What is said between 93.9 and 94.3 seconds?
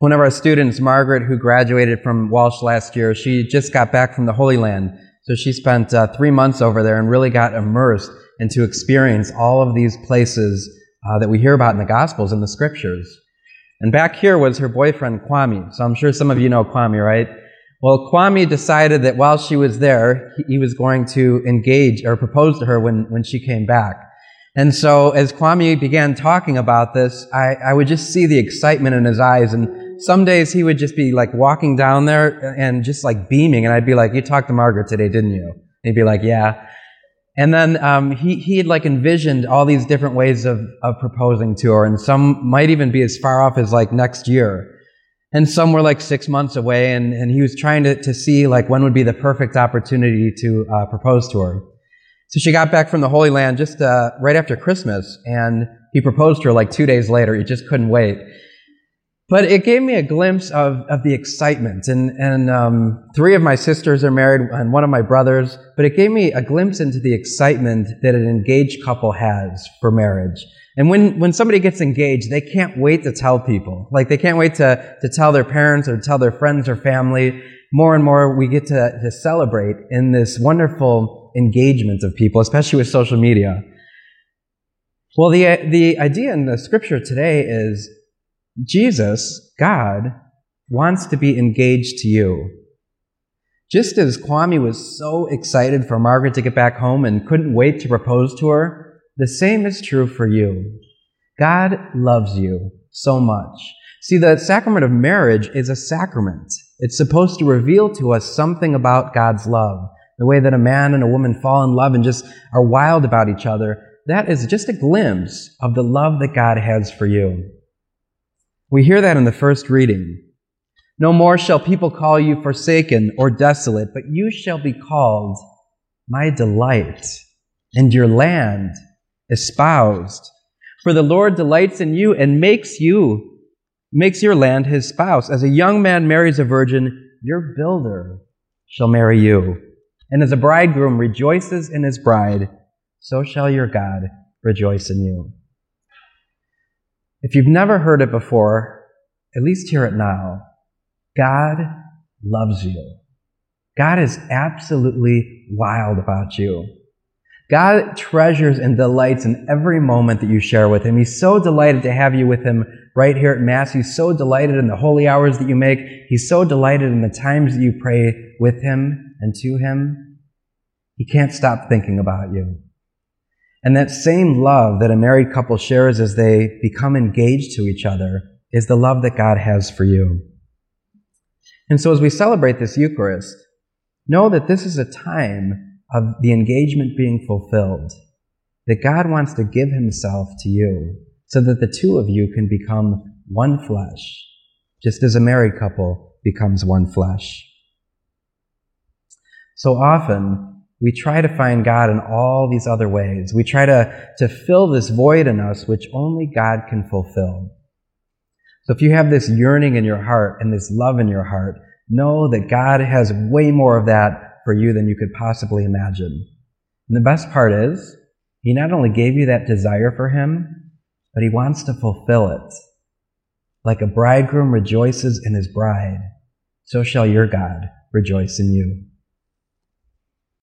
as